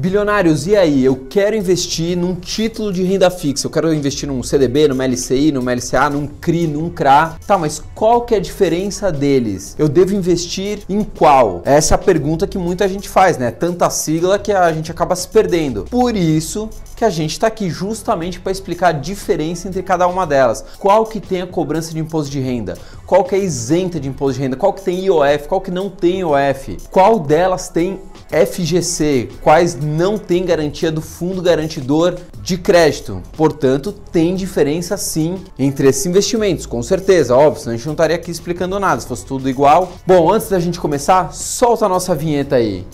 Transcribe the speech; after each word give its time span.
Bilionários, 0.00 0.66
e 0.66 0.74
aí? 0.74 1.04
Eu 1.04 1.26
quero 1.28 1.54
investir 1.54 2.16
num 2.16 2.34
título 2.34 2.90
de 2.90 3.02
renda 3.02 3.30
fixa. 3.30 3.66
Eu 3.66 3.70
quero 3.70 3.92
investir 3.92 4.26
num 4.26 4.42
CDB, 4.42 4.88
numa 4.88 5.04
LCI, 5.04 5.52
numa 5.52 5.74
LCA, 5.74 6.08
num 6.08 6.26
CRI, 6.26 6.66
num 6.66 6.88
CRA. 6.88 7.36
Tá, 7.46 7.58
mas 7.58 7.82
qual 7.94 8.22
que 8.22 8.34
é 8.34 8.38
a 8.38 8.40
diferença 8.40 9.12
deles? 9.12 9.76
Eu 9.78 9.90
devo 9.90 10.14
investir 10.14 10.78
em 10.88 11.04
qual? 11.04 11.60
Essa 11.66 11.92
é 11.92 11.96
a 11.96 11.98
pergunta 11.98 12.46
que 12.46 12.56
muita 12.56 12.88
gente 12.88 13.10
faz, 13.10 13.36
né? 13.36 13.50
Tanta 13.50 13.90
sigla 13.90 14.38
que 14.38 14.50
a 14.50 14.72
gente 14.72 14.90
acaba 14.90 15.14
se 15.14 15.28
perdendo. 15.28 15.84
Por 15.90 16.16
isso 16.16 16.70
que 16.96 17.04
a 17.04 17.10
gente 17.10 17.32
está 17.32 17.46
aqui 17.48 17.68
justamente 17.68 18.40
para 18.40 18.52
explicar 18.52 18.88
a 18.88 18.92
diferença 18.92 19.68
entre 19.68 19.82
cada 19.82 20.06
uma 20.06 20.26
delas. 20.26 20.64
Qual 20.78 21.04
que 21.04 21.20
tem 21.20 21.42
a 21.42 21.46
cobrança 21.46 21.92
de 21.92 21.98
imposto 21.98 22.30
de 22.30 22.40
renda? 22.40 22.74
Qual 23.06 23.24
que 23.24 23.34
é 23.34 23.38
isenta 23.38 24.00
de 24.00 24.08
imposto 24.08 24.34
de 24.34 24.44
renda? 24.44 24.56
Qual 24.56 24.72
que 24.72 24.82
tem 24.82 25.04
IOF? 25.04 25.48
Qual 25.48 25.60
que 25.60 25.70
não 25.70 25.90
tem 25.90 26.20
IOF? 26.20 26.76
Qual 26.90 27.18
delas 27.18 27.68
tem 27.68 27.98
FGC, 28.30 29.28
quais 29.42 29.74
não 29.74 30.16
têm 30.16 30.44
garantia 30.44 30.90
do 30.90 31.00
fundo 31.00 31.42
garantidor 31.42 32.16
de 32.42 32.56
crédito. 32.56 33.22
Portanto, 33.36 33.92
tem 33.92 34.34
diferença 34.34 34.96
sim 34.96 35.38
entre 35.58 35.88
esses 35.88 36.06
investimentos, 36.06 36.66
com 36.66 36.82
certeza, 36.82 37.36
óbvio, 37.36 37.60
senão 37.60 37.74
a 37.74 37.76
gente 37.76 37.86
não 37.86 37.92
estaria 37.92 38.16
aqui 38.16 38.30
explicando 38.30 38.78
nada, 38.78 39.00
se 39.00 39.06
fosse 39.06 39.26
tudo 39.26 39.48
igual. 39.48 39.92
Bom, 40.06 40.30
antes 40.32 40.48
da 40.48 40.58
gente 40.58 40.80
começar, 40.80 41.32
solta 41.32 41.86
a 41.86 41.88
nossa 41.88 42.14
vinheta 42.14 42.56
aí. 42.56 42.84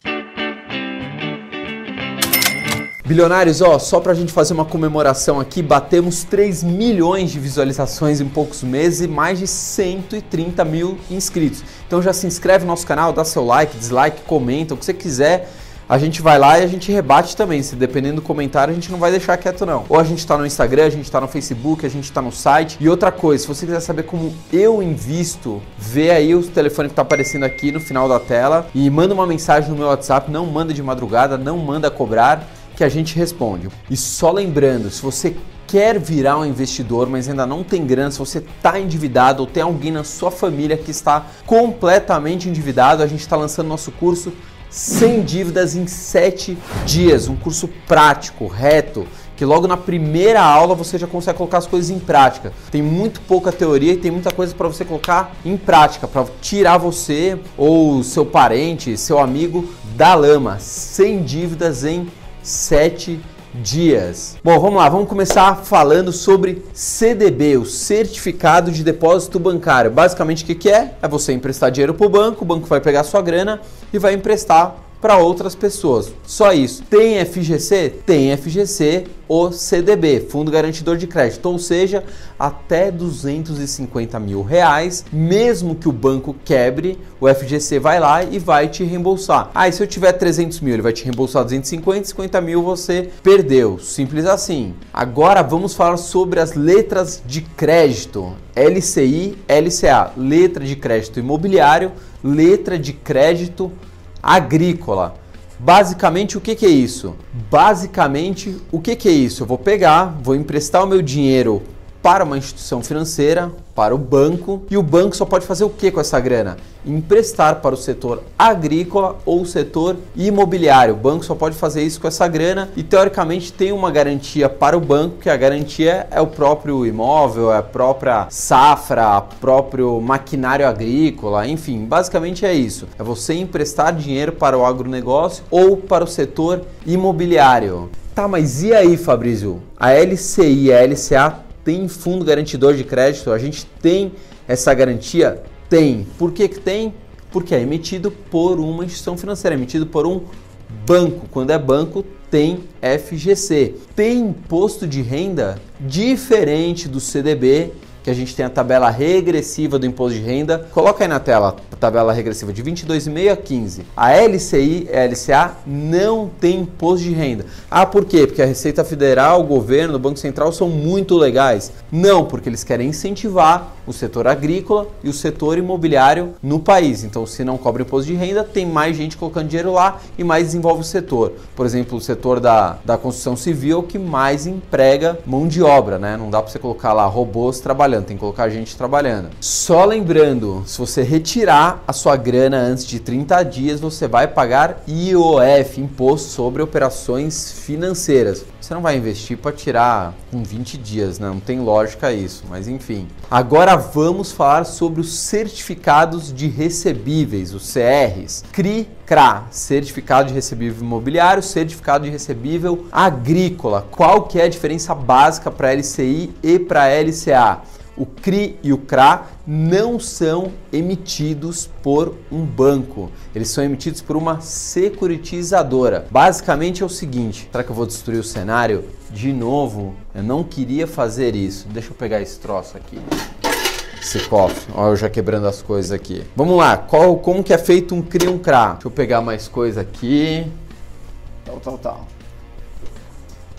Bilionários, 3.07 3.61
ó, 3.63 3.79
só 3.79 4.01
pra 4.01 4.15
gente 4.15 4.33
fazer 4.33 4.53
uma 4.53 4.65
comemoração 4.65 5.39
aqui, 5.39 5.63
batemos 5.63 6.25
3 6.25 6.65
milhões 6.65 7.31
de 7.31 7.39
visualizações 7.39 8.21
em 8.21 8.29
poucos 8.29 8.65
meses 8.65 9.03
e 9.03 9.07
mais 9.07 9.39
de 9.39 9.47
130 9.47 10.65
mil 10.65 10.99
inscritos. 11.09 11.63
Então 11.87 12.03
já 12.03 12.13
se 12.13 12.27
inscreve 12.27 12.65
no 12.65 12.73
nosso 12.73 12.85
canal, 12.85 13.13
dá 13.13 13.25
seu 13.25 13.45
like, 13.45 13.79
dislike, 13.79 14.23
comenta, 14.23 14.75
o 14.75 14.77
que 14.77 14.85
você 14.85 14.93
quiser. 14.93 15.49
A 15.89 15.99
gente 15.99 16.21
vai 16.21 16.37
lá 16.37 16.59
e 16.59 16.65
a 16.65 16.67
gente 16.67 16.91
rebate 16.91 17.37
também. 17.37 17.63
Se 17.63 17.77
dependendo 17.77 18.17
do 18.17 18.23
comentário, 18.23 18.73
a 18.73 18.75
gente 18.75 18.91
não 18.91 18.99
vai 18.99 19.13
deixar 19.13 19.37
quieto, 19.37 19.65
não. 19.65 19.85
Ou 19.89 20.01
a 20.01 20.03
gente 20.03 20.19
está 20.19 20.37
no 20.37 20.45
Instagram, 20.45 20.87
a 20.87 20.91
gente 20.91 21.05
está 21.05 21.21
no 21.21 21.29
Facebook, 21.29 21.87
a 21.87 21.89
gente 21.89 22.07
está 22.07 22.21
no 22.21 22.33
site. 22.33 22.77
E 22.81 22.89
outra 22.89 23.13
coisa, 23.13 23.43
se 23.43 23.47
você 23.47 23.67
quiser 23.67 23.79
saber 23.79 24.03
como 24.03 24.35
eu 24.53 24.83
invisto, 24.83 25.63
vê 25.79 26.11
aí 26.11 26.35
o 26.35 26.43
telefone 26.43 26.89
que 26.89 26.93
está 26.93 27.03
aparecendo 27.03 27.45
aqui 27.45 27.71
no 27.71 27.79
final 27.79 28.09
da 28.09 28.19
tela 28.19 28.67
e 28.75 28.91
manda 28.91 29.15
uma 29.15 29.29
mensagem 29.29 29.71
no 29.71 29.77
meu 29.77 29.87
WhatsApp. 29.87 30.29
Não 30.29 30.45
manda 30.45 30.75
de 30.75 30.83
madrugada, 30.83 31.39
não 31.39 31.57
manda 31.57 31.89
cobrar 31.89 32.56
que 32.77 32.85
a 32.85 32.89
gente 32.89 33.17
responde. 33.17 33.69
E 33.91 33.97
só 33.97 34.31
lembrando, 34.31 34.91
se 34.91 35.03
você 35.03 35.35
quer 35.67 35.99
virar 35.99 36.39
um 36.39 36.45
investidor, 36.45 37.09
mas 37.09 37.29
ainda 37.29 37.47
não 37.47 37.65
tem 37.65 37.85
grana, 37.85 38.11
se 38.11 38.19
você 38.19 38.39
está 38.39 38.79
endividado 38.79 39.43
ou 39.43 39.49
tem 39.49 39.63
alguém 39.63 39.91
na 39.91 40.05
sua 40.05 40.31
família 40.31 40.77
que 40.77 40.91
está 40.91 41.27
completamente 41.45 42.49
endividado, 42.49 43.03
a 43.03 43.07
gente 43.07 43.21
está 43.21 43.37
lançando 43.37 43.67
nosso 43.67 43.91
curso 43.91 44.33
sem 44.71 45.23
dívidas 45.23 45.75
em 45.75 45.87
7 45.87 46.57
dias, 46.85 47.29
um 47.29 47.37
curso 47.37 47.69
prático, 47.87 48.47
reto, 48.47 49.07
que 49.37 49.45
logo 49.45 49.67
na 49.67 49.77
primeira 49.77 50.43
aula 50.43 50.75
você 50.75 50.99
já 50.99 51.07
consegue 51.07 51.39
colocar 51.39 51.59
as 51.59 51.67
coisas 51.67 51.91
em 51.91 51.99
prática. 51.99 52.53
Tem 52.71 52.83
muito 52.83 53.21
pouca 53.21 53.53
teoria 53.53 53.93
e 53.93 53.97
tem 53.97 54.11
muita 54.11 54.31
coisa 54.31 54.55
para 54.55 54.69
você 54.69 54.85
colocar 54.85 55.35
em 55.45 55.57
prática, 55.57 56.07
para 56.07 56.27
tirar 56.41 56.79
você 56.79 57.39
ou 57.57 58.03
seu 58.03 58.25
parente, 58.25 58.97
seu 58.97 59.19
amigo 59.19 59.69
da 59.95 60.15
lama, 60.15 60.59
sem 60.59 61.23
dívidas 61.23 61.85
em 61.85 62.09
sete 62.47 63.21
dias. 63.53 64.37
Bom, 64.43 64.59
vamos 64.61 64.77
lá, 64.77 64.89
vamos 64.89 65.09
começar 65.09 65.65
falando 65.65 66.13
sobre 66.13 66.65
CDB, 66.73 67.57
o 67.57 67.65
Certificado 67.65 68.71
de 68.71 68.85
Depósito 68.85 69.41
Bancário. 69.41 69.91
Basicamente, 69.91 70.45
o 70.45 70.55
que, 70.55 70.71
é? 70.71 70.95
É 71.03 71.09
você 71.09 71.33
emprestar 71.33 71.71
dinheiro 71.73 71.95
para 71.95 72.07
o 72.07 72.11
banco, 72.11 72.45
o 72.45 72.47
banco 72.47 72.67
vai 72.67 72.81
pegar 72.81 73.03
sua 73.03 73.21
grana 73.21 73.61
e 73.93 73.99
vai 73.99 74.15
emprestar 74.15 74.77
para 75.01 75.19
outras 75.19 75.55
pessoas. 75.55 76.13
Só 76.25 76.53
isso. 76.53 76.83
Tem 76.85 77.25
FGC? 77.25 77.95
Tem 78.05 78.37
FGC 78.37 79.05
ou 79.29 79.51
CDB, 79.53 80.21
Fundo 80.21 80.51
Garantidor 80.51 80.97
de 80.97 81.07
Crédito, 81.07 81.47
ou 81.47 81.59
seja, 81.59 82.05
até 82.39 82.91
250 82.91 84.19
mil 84.21 84.43
reais, 84.43 85.05
mesmo 85.13 85.75
que 85.75 85.89
o 85.89 85.93
banco 85.93 86.35
quebre, 86.45 86.99
o 87.21 87.29
FGC 87.29 87.79
vai 87.79 87.99
lá 87.99 88.23
e 88.23 88.39
vai 88.39 88.69
te 88.69 88.85
reembolsar. 88.85 89.51
Ah, 89.55 89.71
se 89.71 89.83
eu 89.83 89.87
tiver 89.87 90.13
300 90.13 90.61
mil, 90.61 90.75
ele 90.75 90.83
vai 90.83 90.93
te 90.93 91.05
reembolsar 91.05 91.43
250, 91.43 92.09
50 92.09 92.41
mil 92.41 92.63
você 92.63 93.11
perdeu. 93.23 93.79
Simples 93.79 94.27
assim. 94.27 94.75
Agora 94.93 95.43
vamos 95.43 95.75
falar 95.75 95.97
sobre 95.97 96.41
as 96.41 96.55
letras 96.55 97.23
de 97.27 97.41
crédito. 97.41 98.33
LCI, 98.55 99.37
LCA, 99.49 100.13
letra 100.17 100.65
de 100.65 100.77
crédito 100.77 101.19
imobiliário, 101.19 101.93
letra 102.23 102.79
de 102.79 102.93
crédito 102.93 103.71
agrícola. 104.27 105.15
Basicamente, 105.59 106.37
o 106.37 106.41
que, 106.41 106.55
que 106.55 106.67
é 106.67 106.71
isso? 106.71 107.15
Basicamente, 107.51 108.57
o 108.71 108.81
que, 108.81 108.97
que 108.97 109.09
é 109.09 109.13
isso? 109.13 109.45
Eu 109.45 109.47
vou 109.47 109.57
pegar, 109.57 110.19
vou 110.23 110.35
emprestar 110.35 110.85
o 110.85 110.87
meu 110.87 111.01
dinheiro 111.01 111.63
para 112.03 112.25
uma 112.25 112.37
instituição 112.37 112.83
financeira, 112.83 113.51
para 113.77 113.95
o 113.95 113.99
banco, 113.99 114.63
e 114.71 114.77
o 114.79 114.83
banco 114.83 115.15
só 115.15 115.27
pode 115.27 115.47
fazer 115.47 115.63
o 115.63 115.69
que 115.69 115.91
com 115.91 116.01
essa 116.01 116.19
grana? 116.19 116.57
Emprestar 116.85 117.57
para 117.57 117.75
o 117.75 117.79
setor 117.79 118.23
agrícola 118.39 119.19
ou 119.27 119.45
setor 119.45 119.97
imobiliário. 120.17 120.95
O 120.95 120.97
banco 120.97 121.25
só 121.25 121.35
pode 121.35 121.55
fazer 121.57 121.83
isso 121.83 122.01
com 122.01 122.09
essa 122.09 122.27
grana 122.27 122.71
e 122.75 122.83
teoricamente 122.83 123.53
tem 123.53 123.73
uma 123.73 123.91
garantia 123.91 124.49
para 124.49 124.79
o 124.79 124.81
banco, 124.81 125.19
que 125.19 125.29
a 125.29 125.37
garantia 125.37 126.07
é 126.11 126.21
o 126.21 126.27
próprio 126.27 126.87
imóvel, 126.87 127.53
é 127.53 127.59
a 127.59 127.63
própria 127.63 128.27
safra, 128.31 129.19
o 129.19 129.23
próprio 129.41 130.01
maquinário 130.01 130.67
agrícola, 130.67 131.47
enfim, 131.47 131.85
basicamente 131.85 132.47
é 132.47 132.55
isso. 132.55 132.89
É 132.99 133.03
você 133.03 133.35
emprestar 133.35 133.95
dinheiro 133.95 134.33
para 134.33 134.57
o 134.57 134.65
agronegócio 134.65 135.45
ou 135.51 135.77
para 135.77 136.05
o 136.05 136.09
setor 136.09 136.63
imobiliário. 136.87 137.91
Tá, 138.15 138.27
mas 138.27 138.63
e 138.63 138.73
aí, 138.73 138.97
Fabrício? 138.97 139.61
A 139.77 139.93
LCI 139.93 140.69
e 140.69 140.73
a 140.73 140.83
LCA 140.83 141.46
tem 141.67 141.89
fundo 141.89 142.25
garantidor 142.25 142.75
de 142.75 142.85
crédito? 142.85 143.33
A 143.33 143.39
gente 143.39 143.67
tem 143.83 144.13
essa 144.47 144.73
garantia? 144.73 145.43
Tem. 145.69 146.07
Por 146.17 146.31
que, 146.31 146.49
que 146.49 146.61
tem? 146.61 146.95
Porque 147.33 147.57
é 147.57 147.61
emitido 147.61 148.09
por 148.13 148.61
uma 148.61 148.85
instituição 148.85 149.19
financeira, 149.19 149.57
é 149.57 149.59
emitido 149.59 149.85
por 149.85 150.07
um 150.07 150.21
banco. 150.87 151.27
Quando 151.29 151.51
é 151.51 151.59
banco, 151.59 152.05
tem 152.31 152.61
FGC. 152.81 153.75
Tem 153.97 154.21
imposto 154.21 154.87
de 154.87 155.03
renda 155.03 155.61
diferente 155.81 156.89
do 156.89 157.01
CDB 157.01 157.73
que 158.07 158.11
a 158.11 158.15
gente 158.15 158.37
tem 158.37 158.47
a 158.47 158.49
tabela 158.49 158.89
regressiva 158.89 159.81
do 159.81 159.85
imposto 159.85 160.17
de 160.17 160.25
renda. 160.25 160.69
Coloca 160.73 161.03
aí 161.03 161.09
na 161.09 161.19
tela 161.19 161.57
a 161.73 161.77
tabela 161.77 162.13
regressiva 162.13 162.53
de 162.53 162.63
22,5 162.63 163.33
a 163.33 163.37
15. 163.37 163.83
A 163.97 164.13
LCI 164.13 164.89
e 164.89 164.97
a 164.97 165.05
LCA 165.05 165.57
não 165.67 166.31
tem 166.41 166.61
imposto 166.61 167.05
de 167.05 167.13
renda. 167.13 167.47
Ah, 167.69 167.85
por 167.85 168.05
quê? 168.05 168.25
Porque 168.25 168.41
a 168.41 168.47
Receita 168.47 168.85
Federal, 168.85 169.41
o 169.41 169.45
governo, 169.45 169.97
o 169.97 169.99
Banco 169.99 170.21
Central 170.21 170.53
são 170.53 170.69
muito 170.69 171.17
legais. 171.17 171.73
Não, 171.91 172.25
porque 172.25 172.49
eles 172.49 172.63
querem 172.63 172.91
incentivar 172.91 173.76
o 173.87 173.93
setor 173.93 174.27
agrícola 174.27 174.89
e 175.03 175.09
o 175.09 175.13
setor 175.13 175.59
imobiliário 175.59 176.35
no 176.43 176.61
país. 176.61 177.05
Então, 177.05 177.27
se 177.27 177.45
não 177.45 177.57
cobra 177.57 177.83
imposto 177.83 178.07
de 178.07 178.15
renda, 178.15 178.45
tem 178.45 178.67
mais 178.67 178.97
gente 178.97 179.17
colocando 179.17 179.49
dinheiro 179.49 179.73
lá 179.73 180.01
e 180.19 180.25
mais 180.25 180.47
desenvolve 180.47 180.83
o 180.83 180.85
setor. 180.85 181.33
Por 181.55 181.65
exemplo, 181.65 181.99
o 181.99 182.01
setor 182.01 182.41
da, 182.41 182.79
da 182.85 182.99
construção 182.99 183.37
civil 183.37 183.83
que 183.83 183.99
mais 183.99 184.47
emprega 184.47 185.19
mão 185.27 185.49
de 185.49 185.63
obra, 185.63 185.99
né? 185.99 186.17
Não 186.17 186.31
dá 186.31 186.43
para 186.43 186.51
você 186.51 186.59
colocar 186.59 186.93
lá 186.93 187.07
robôs 187.07 187.61
trabalhando 187.61 187.87
trabalhando, 187.87 188.07
tem 188.07 188.17
que 188.17 188.21
colocar 188.21 188.49
gente 188.49 188.77
trabalhando. 188.77 189.31
Só 189.41 189.85
lembrando, 189.85 190.63
se 190.67 190.79
você 190.79 191.03
retirar 191.03 191.83
a 191.87 191.93
sua 191.93 192.17
grana 192.17 192.57
antes 192.57 192.87
de 192.87 192.99
30 192.99 193.43
dias, 193.45 193.81
você 193.81 194.09
vai 194.09 194.27
pagar 194.27 194.83
IOF, 194.89 195.81
Imposto 195.81 196.29
sobre 196.31 196.63
Operações 196.63 197.53
Financeiras. 197.53 198.45
Você 198.61 198.75
não 198.75 198.83
vai 198.83 198.97
investir 198.97 199.37
para 199.39 199.53
tirar 199.53 200.13
com 200.31 200.43
20 200.43 200.77
dias, 200.79 201.19
né? 201.21 201.29
não 201.29 201.39
tem 201.39 201.61
lógica 201.61 202.13
isso, 202.13 202.45
mas 202.49 202.67
enfim. 202.67 203.07
Agora 203.31 203.76
vamos 203.77 204.33
falar 204.33 204.65
sobre 204.65 205.01
os 205.01 205.15
certificados 205.19 206.33
de 206.33 206.49
recebíveis, 206.49 207.55
os 207.55 207.73
CRs. 207.73 208.45
CRI 208.53 208.89
CRA, 209.07 209.45
Certificado 209.51 210.29
de 210.29 210.35
Recebível 210.35 210.83
Imobiliário, 210.85 211.43
Certificado 211.43 212.05
de 212.05 212.11
Recebível 212.11 212.87
Agrícola. 212.91 213.87
Qual 213.91 214.23
que 214.23 214.41
é 214.41 214.45
a 214.45 214.49
diferença 214.49 214.95
básica 214.95 215.51
para 215.51 215.73
LCI 215.73 216.35
e 216.43 216.59
para 216.59 216.89
LCA? 216.89 217.63
o 217.97 218.05
CRI 218.05 218.59
e 218.63 218.73
o 218.73 218.79
CRA 218.79 219.27
não 219.47 219.99
são 219.99 220.53
emitidos 220.73 221.69
por 221.83 222.15
um 222.31 222.45
banco, 222.45 223.11
eles 223.35 223.49
são 223.49 223.65
emitidos 223.65 224.03
por 224.03 224.17
uma 224.17 224.41
securitizadora. 224.41 226.07
Basicamente 226.11 226.83
é 226.83 226.87
o 226.87 226.91
seguinte: 226.91 227.49
será 227.51 227.65
que 227.65 227.71
eu 227.71 227.75
vou 227.75 227.87
destruir 227.87 228.19
o 228.19 228.25
cenário? 228.25 228.85
De 229.11 229.33
novo, 229.33 229.95
eu 230.15 230.23
não 230.23 230.45
queria 230.45 230.87
fazer 230.87 231.35
isso. 231.35 231.69
Deixa 231.69 231.91
eu 231.91 231.95
pegar 231.95 232.21
esse 232.21 232.39
troço 232.39 232.77
aqui. 232.77 232.99
Esse 234.07 234.21
cofre, 234.21 234.73
olha 234.73 234.91
eu 234.91 234.97
já 234.97 235.11
quebrando 235.11 235.49
as 235.49 235.61
coisas 235.61 235.91
aqui. 235.91 236.23
Vamos 236.37 236.57
lá, 236.57 236.77
qual, 236.77 237.17
como 237.17 237.43
que 237.43 237.53
é 237.53 237.59
feito 237.59 237.93
um 237.93 238.01
CRI 238.01 238.29
um 238.29 238.39
CRA? 238.39 238.75
Deixa 238.75 238.87
eu 238.87 238.91
pegar 238.93 239.21
mais 239.21 239.49
coisa 239.49 239.81
aqui. 239.81 240.47
Tal, 241.45 241.57
tal, 241.59 241.77
tal. 241.77 242.09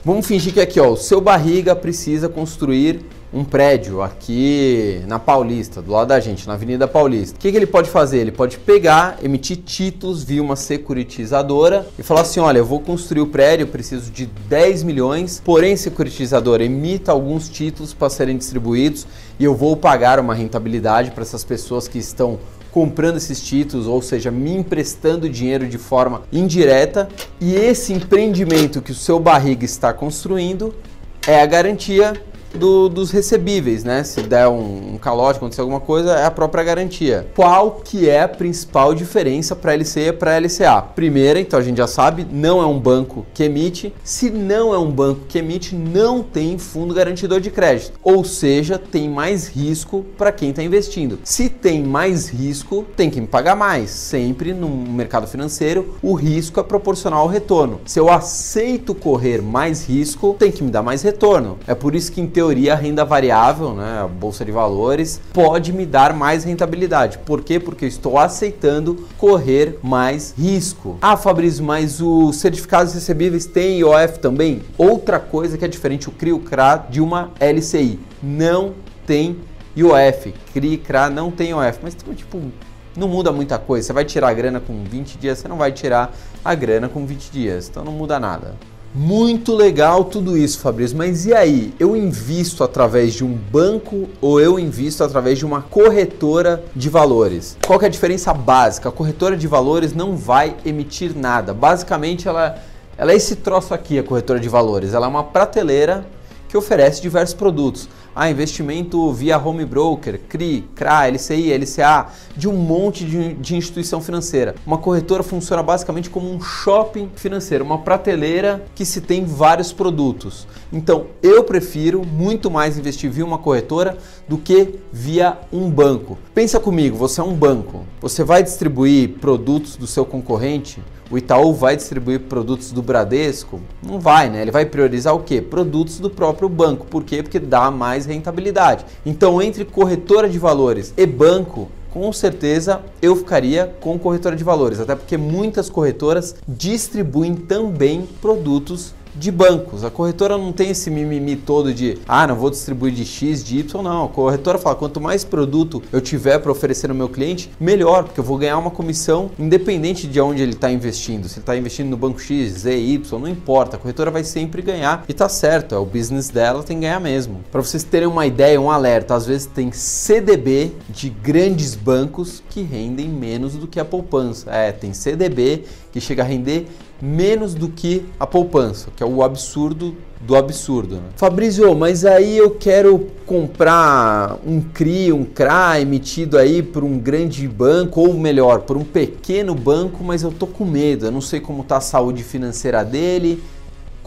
Vamos 0.06 0.26
fingir 0.26 0.54
que 0.54 0.62
aqui, 0.62 0.80
ó, 0.80 0.88
o 0.88 0.96
seu 0.96 1.20
barriga 1.20 1.76
precisa 1.76 2.30
construir 2.30 3.02
um 3.38 3.44
prédio 3.44 4.01
aqui 4.01 5.04
na 5.06 5.19
Paulista, 5.19 5.80
do 5.80 5.92
lado 5.92 6.07
da 6.07 6.19
gente, 6.19 6.48
na 6.48 6.54
Avenida 6.54 6.88
Paulista. 6.88 7.38
O 7.38 7.39
que, 7.39 7.51
que 7.51 7.57
ele 7.57 7.68
pode 7.68 7.88
fazer? 7.88 8.18
Ele 8.18 8.31
pode 8.31 8.57
pegar, 8.57 9.19
emitir 9.22 9.57
títulos 9.57 10.24
via 10.24 10.42
uma 10.42 10.56
securitizadora 10.56 11.88
e 12.00 12.04
falar 12.04 12.22
assim: 12.22 12.39
olha, 12.39 12.57
eu 12.57 12.66
vou 12.66 12.80
construir 12.80 13.22
o 13.22 13.28
prédio, 13.28 13.68
preciso 13.68 14.10
de 14.12 14.25
10 14.25 14.81
milhões, 14.81 15.39
porém, 15.45 15.75
securitizadora, 15.75 16.63
emita 16.63 17.12
alguns 17.12 17.48
títulos 17.48 17.94
para 17.94 18.10
serem 18.10 18.38
distribuídos 18.38 19.06
e 19.39 19.44
eu 19.44 19.54
vou 19.54 19.78
pagar 19.78 20.19
uma 20.19 20.34
rentabilidade 20.34 21.12
para 21.12 21.22
essas 21.22 21.44
pessoas 21.44 21.88
que 21.88 22.00
estão 22.00 22.39
comprando 22.72 23.18
esses 23.18 23.39
títulos, 23.42 23.86
ou 23.86 24.01
seja, 24.01 24.31
me 24.31 24.56
emprestando 24.56 25.30
dinheiro 25.30 25.68
de 25.68 25.78
forma 25.78 26.24
indireta, 26.31 27.07
e 27.39 27.56
esse 27.56 27.94
empreendimento 27.94 28.81
que 28.81 28.92
o 28.92 28.95
seu 28.95 29.19
barriga 29.19 29.63
está 29.63 29.94
construindo 29.94 30.74
é 31.25 31.42
a 31.42 31.45
garantia 31.45 32.13
do, 32.54 32.90
dos 32.90 33.12
recebíveis, 33.12 33.84
né? 33.84 34.04
Se 34.04 34.22
der 34.22 34.48
um, 34.48 34.94
um 34.94 34.98
calote, 34.98 35.38
acontecer 35.38 35.62
alguma 35.62 35.80
coisa, 35.80 36.14
é 36.14 36.26
a 36.26 36.32
própria 36.32 36.64
garantia. 36.64 37.28
Qual 37.36 37.82
que 37.84 38.10
é 38.10 38.22
a 38.22 38.28
principal 38.28 38.94
diferença 38.94 39.56
para 39.56 39.76
LCE 39.76 40.08
e 40.08 40.14
para 40.14 40.38
LCA? 40.38 40.82
Primeira, 40.82 41.40
então 41.40 41.60
a 41.60 41.64
gente 41.64 41.78
já 41.78 41.88
sabe, 41.88 42.26
não 42.32 42.62
é 42.62 42.66
um 42.66 42.80
banco 42.80 43.26
que 43.34 43.44
emite. 43.44 43.94
Se 44.04 44.30
não 44.30 44.74
é 44.74 44.78
um 44.78 44.92
banco 44.92 45.22
que 45.28 45.38
emite, 45.38 45.76
não 45.76 46.24
tem 46.24 46.58
fundo 46.58 46.94
garantidor 46.94 47.40
de 47.40 47.52
crédito. 47.52 48.00
Ou 48.04 48.24
seja, 48.24 48.78
tem 48.78 49.10
mais 49.10 49.48
risco 49.48 50.06
para 50.18 50.32
quem 50.32 50.50
está 50.50 50.64
investindo. 50.64 51.20
Se 51.24 51.50
tem 51.50 51.84
mais 51.84 52.30
risco, 52.30 52.86
tem 52.96 53.10
que 53.10 53.22
me 53.22 53.28
pagar 53.28 53.56
mais. 53.56 53.90
Sempre 53.90 54.54
no 54.54 54.70
mercado 54.70 55.28
financeiro, 55.28 55.96
o 56.02 56.14
risco 56.14 56.60
é 56.60 56.64
proporcional 56.64 57.22
ao 57.22 57.28
retorno. 57.28 57.82
Se 57.86 58.00
eu 58.00 58.10
aceito 58.10 58.94
correr 58.94 59.42
mais 59.42 59.88
risco, 59.88 60.36
tem 60.38 60.52
que 60.52 60.64
me 60.64 60.72
dar 60.72 60.84
mais 60.84 61.02
retorno. 61.02 61.58
É 61.68 61.76
por 61.76 61.96
isso 61.96 62.12
que 62.12 62.22
em 62.22 62.28
teoria, 62.38 62.74
a 62.74 62.75
renda 62.75 63.04
variável, 63.04 63.74
né, 63.74 64.01
a 64.04 64.07
bolsa 64.07 64.45
de 64.45 64.51
valores, 64.51 65.19
pode 65.34 65.74
me 65.74 65.88
dar 65.88 66.13
mais 66.13 66.44
rentabilidade. 66.44 67.18
Por 67.18 67.42
quê? 67.42 67.60
Porque 67.60 67.86
eu 67.86 67.89
estou 67.89 68.19
aceitando 68.19 69.07
correr 69.18 69.80
mais 69.81 70.36
risco. 70.38 71.00
Ah, 71.01 71.18
Fabrício, 71.18 71.63
mas 71.63 72.00
os 72.00 72.36
certificados 72.36 72.94
recebíveis 72.94 73.48
têm 73.48 73.80
IOF 73.80 74.19
também? 74.19 74.62
Outra 74.78 75.19
coisa 75.19 75.57
que 75.57 75.66
é 75.66 75.68
diferente, 75.68 76.10
o 76.10 76.12
CRI 76.12 76.31
o 76.31 76.38
CRA 76.38 76.86
de 76.88 77.01
uma 77.01 77.31
LCI. 77.39 78.00
Não 78.22 78.75
tem 79.07 79.39
IOF. 79.75 80.31
CRI 80.54 80.78
CRA 80.78 81.10
não 81.10 81.31
tem 81.31 81.50
IOF. 81.50 81.80
Mas 81.81 81.95
tipo, 81.95 82.39
não 82.95 83.07
muda 83.07 83.31
muita 83.31 83.57
coisa. 83.57 83.88
Você 83.88 83.94
vai 83.94 84.06
tirar 84.06 84.30
a 84.30 84.34
grana 84.34 84.60
com 84.60 84.84
20 84.84 85.18
dias, 85.18 85.39
você 85.39 85.48
não 85.48 85.57
vai 85.57 85.72
tirar 85.72 86.13
a 86.45 86.54
grana 86.54 86.88
com 86.88 87.04
20 87.04 87.31
dias. 87.31 87.68
Então 87.68 87.84
não 87.84 87.92
muda 87.92 88.19
nada. 88.19 88.54
Muito 89.00 89.54
legal 89.54 90.06
tudo 90.06 90.36
isso, 90.36 90.58
Fabrício, 90.58 90.98
mas 90.98 91.28
e 91.28 91.32
aí? 91.32 91.72
Eu 91.80 91.96
invisto 91.96 92.64
através 92.64 93.14
de 93.14 93.24
um 93.24 93.32
banco 93.32 94.10
ou 94.20 94.42
eu 94.42 94.58
invisto 94.58 95.04
através 95.04 95.38
de 95.38 95.46
uma 95.46 95.62
corretora 95.62 96.64
de 96.76 96.90
valores? 96.90 97.56
Qual 97.64 97.80
é 97.80 97.86
a 97.86 97.90
diferença 97.90 98.34
básica? 98.34 98.90
A 98.90 98.92
corretora 98.92 99.38
de 99.38 99.46
valores 99.46 99.94
não 99.94 100.18
vai 100.18 100.56
emitir 100.66 101.16
nada. 101.16 101.54
Basicamente, 101.54 102.28
ela, 102.28 102.58
ela 102.98 103.12
é 103.12 103.16
esse 103.16 103.36
troço 103.36 103.72
aqui, 103.72 104.00
a 104.00 104.04
corretora 104.04 104.40
de 104.40 104.50
valores. 104.50 104.96
Ela 104.96 105.06
é 105.06 105.10
uma 105.10 105.26
prateleira 105.26 106.04
que 106.48 106.58
oferece 106.58 107.02
diversos 107.02 107.36
produtos 107.36 107.90
ah, 108.20 108.32
investimento 108.32 109.14
via 109.14 109.38
home 109.38 109.64
broker, 109.64 110.20
CRI, 110.28 110.68
CRA, 110.74 111.08
LCI, 111.08 111.54
LCA, 111.54 112.08
de 112.36 112.50
um 112.50 112.54
monte 112.54 113.06
de, 113.06 113.36
de 113.36 113.56
instituição 113.56 114.02
financeira. 114.02 114.56
Uma 114.66 114.80
corretora 114.80 115.22
funciona 115.22 115.62
basicamente 115.62 116.10
como 116.10 116.28
um 116.28 116.42
shopping 116.42 117.12
financeiro, 117.16 117.64
uma 117.64 117.78
prateleira 117.78 118.66
que 118.74 118.86
se 118.86 119.02
tem 119.02 119.24
vários 119.24 119.72
produtos. 119.72 120.48
Então, 120.74 121.06
eu 121.22 121.44
prefiro 121.44 122.04
muito 122.04 122.50
mais 122.50 122.76
investir 122.76 123.12
via 123.12 123.24
uma 123.24 123.38
corretora 123.38 123.96
do 124.28 124.40
que 124.40 124.80
via 124.92 125.38
um 125.54 125.70
banco. 125.70 126.18
Pensa 126.34 126.60
comigo, 126.60 126.98
você 126.98 127.22
é 127.22 127.24
um 127.24 127.36
banco, 127.36 127.86
você 128.02 128.24
vai 128.24 128.42
distribuir 128.42 129.10
produtos 129.20 129.76
do 129.76 129.86
seu 129.86 130.04
concorrente? 130.04 130.82
O 131.09 131.18
Itaú 131.18 131.54
vai 131.54 131.75
distribuir 131.75 132.21
produtos 132.21 132.71
do 132.71 132.81
Bradesco? 132.81 133.59
Não 133.81 134.00
vai, 134.00 134.30
né? 134.30 134.42
Ele 134.42 134.51
vai 134.51 134.65
priorizar 134.65 135.15
o 135.15 135.24
quê? 135.24 135.42
Produtos 135.42 136.00
do 136.00 136.09
próprio 136.09 136.50
banco. 136.50 136.86
Por 136.86 137.04
quê? 137.04 137.24
Porque 137.24 137.39
dá 137.39 137.71
mais 137.71 138.06
rentabilidade. 138.06 138.86
Então, 139.06 139.42
entre 139.42 139.63
corretora 139.63 140.30
de 140.30 140.38
valores 140.38 140.94
e 140.98 141.06
banco, 141.06 141.69
com 141.89 142.12
certeza 142.12 142.81
eu 143.01 143.15
ficaria 143.15 143.74
com 143.80 143.98
corretora 143.98 144.36
de 144.36 144.44
valores, 144.44 144.80
até 144.80 144.95
porque 144.95 145.18
muitas 145.18 145.69
corretoras 145.69 146.36
distribuem 146.48 147.36
também 147.36 148.07
produtos 148.21 148.94
de 149.18 149.31
bancos. 149.31 149.84
A 149.84 149.90
corretora 149.90 150.38
não 150.38 150.52
tem 150.52 150.69
esse 150.69 150.90
mimimi 150.90 151.36
todo 151.36 151.74
de, 151.74 151.98
ah, 152.08 152.28
não 152.28 152.36
vou 152.36 152.50
distribuir 152.50 152.94
de 152.94 153.06
X, 153.06 153.44
de 153.44 153.60
Y, 153.60 153.81
não. 153.81 154.06
A 154.06 154.10
corretora 154.10 154.58
fala, 154.58 154.75
quanto 154.75 155.02
mais 155.02 155.24
produto 155.24 155.81
eu 155.92 156.00
tiver 156.00 156.40
para 156.40 156.52
oferecer 156.52 156.88
no 156.88 156.96
meu 156.96 157.10
cliente, 157.10 157.50
melhor, 157.60 158.04
porque 158.04 158.19
eu 158.19 158.24
vou 158.24 158.38
ganhar 158.38 158.58
uma 158.58 158.72
comissão 158.72 159.31
independente 159.40 160.08
de 160.08 160.19
onde 160.22 160.42
ele 160.42 160.54
está 160.54 160.72
investindo. 160.72 161.28
Se 161.28 161.36
ele 161.36 161.42
está 161.42 161.58
investindo 161.58 161.90
no 161.90 161.98
banco 161.98 162.19
X, 162.19 162.60
Z, 162.60 162.78
Y, 162.78 163.19
não 163.19 163.28
importa. 163.28 163.75
A 163.75 163.80
corretora 163.80 164.12
vai 164.12 164.24
sempre 164.24 164.62
ganhar 164.62 165.04
e 165.08 165.14
tá 165.14 165.28
certo, 165.28 165.74
é 165.74 165.78
o 165.78 165.86
business 165.86 166.30
dela, 166.30 166.63
tem 166.63 166.78
que 166.78 166.81
ganhar 166.81 167.00
mesmo. 167.00 167.42
Para 167.52 167.62
vocês 167.62 167.84
terem 167.84 168.08
uma 168.08 168.25
ideia, 168.25 168.60
um 168.60 168.70
alerta, 168.70 169.16
às 169.16 169.25
vezes 169.25 169.48
tem 169.48 169.72
CDB 169.72 170.72
de 170.90 171.10
grandes 171.10 171.75
bancos 171.75 172.44
que 172.50 172.62
rendem 172.62 173.08
menos 173.08 173.56
do 173.56 173.68
que 173.68 173.80
a 173.80 173.86
poupança. 173.86 174.52
É, 174.52 174.72
tem 174.72 174.94
CDB 174.94 175.63
que 175.98 176.02
chega 176.02 176.22
a 176.22 176.26
render 176.26 176.68
menos 177.02 177.56
do 177.56 177.70
que 177.70 178.06
a 178.20 178.28
poupança, 178.28 178.90
que 178.96 179.02
é 179.02 179.06
o 179.06 179.24
absurdo 179.24 179.96
do 180.22 180.36
absurdo. 180.36 180.96
Né? 180.96 181.10
Fabrício, 181.16 181.76
mas 181.76 182.06
aí 182.06 182.38
eu 182.38 182.52
quero 182.52 183.08
comprar 183.26 184.38
um 184.46 184.62
CRI, 184.62 185.12
um 185.12 185.26
CRA 185.26 185.80
emitido 185.80 186.38
aí 186.38 186.62
por 186.62 186.84
um 186.84 187.00
grande 187.00 187.48
banco, 187.48 188.02
ou 188.02 188.14
melhor, 188.14 188.62
por 188.62 188.78
um 188.78 188.84
pequeno 188.84 189.56
banco, 189.56 190.04
mas 190.04 190.22
eu 190.22 190.32
tô 190.32 190.46
com 190.46 190.66
medo, 190.66 191.06
eu 191.08 191.12
não 191.12 191.22
sei 191.22 191.40
como 191.40 191.62
está 191.64 191.78
a 191.78 191.82
saúde 191.82 192.24
financeira 192.24 192.84
dele, 192.86 193.42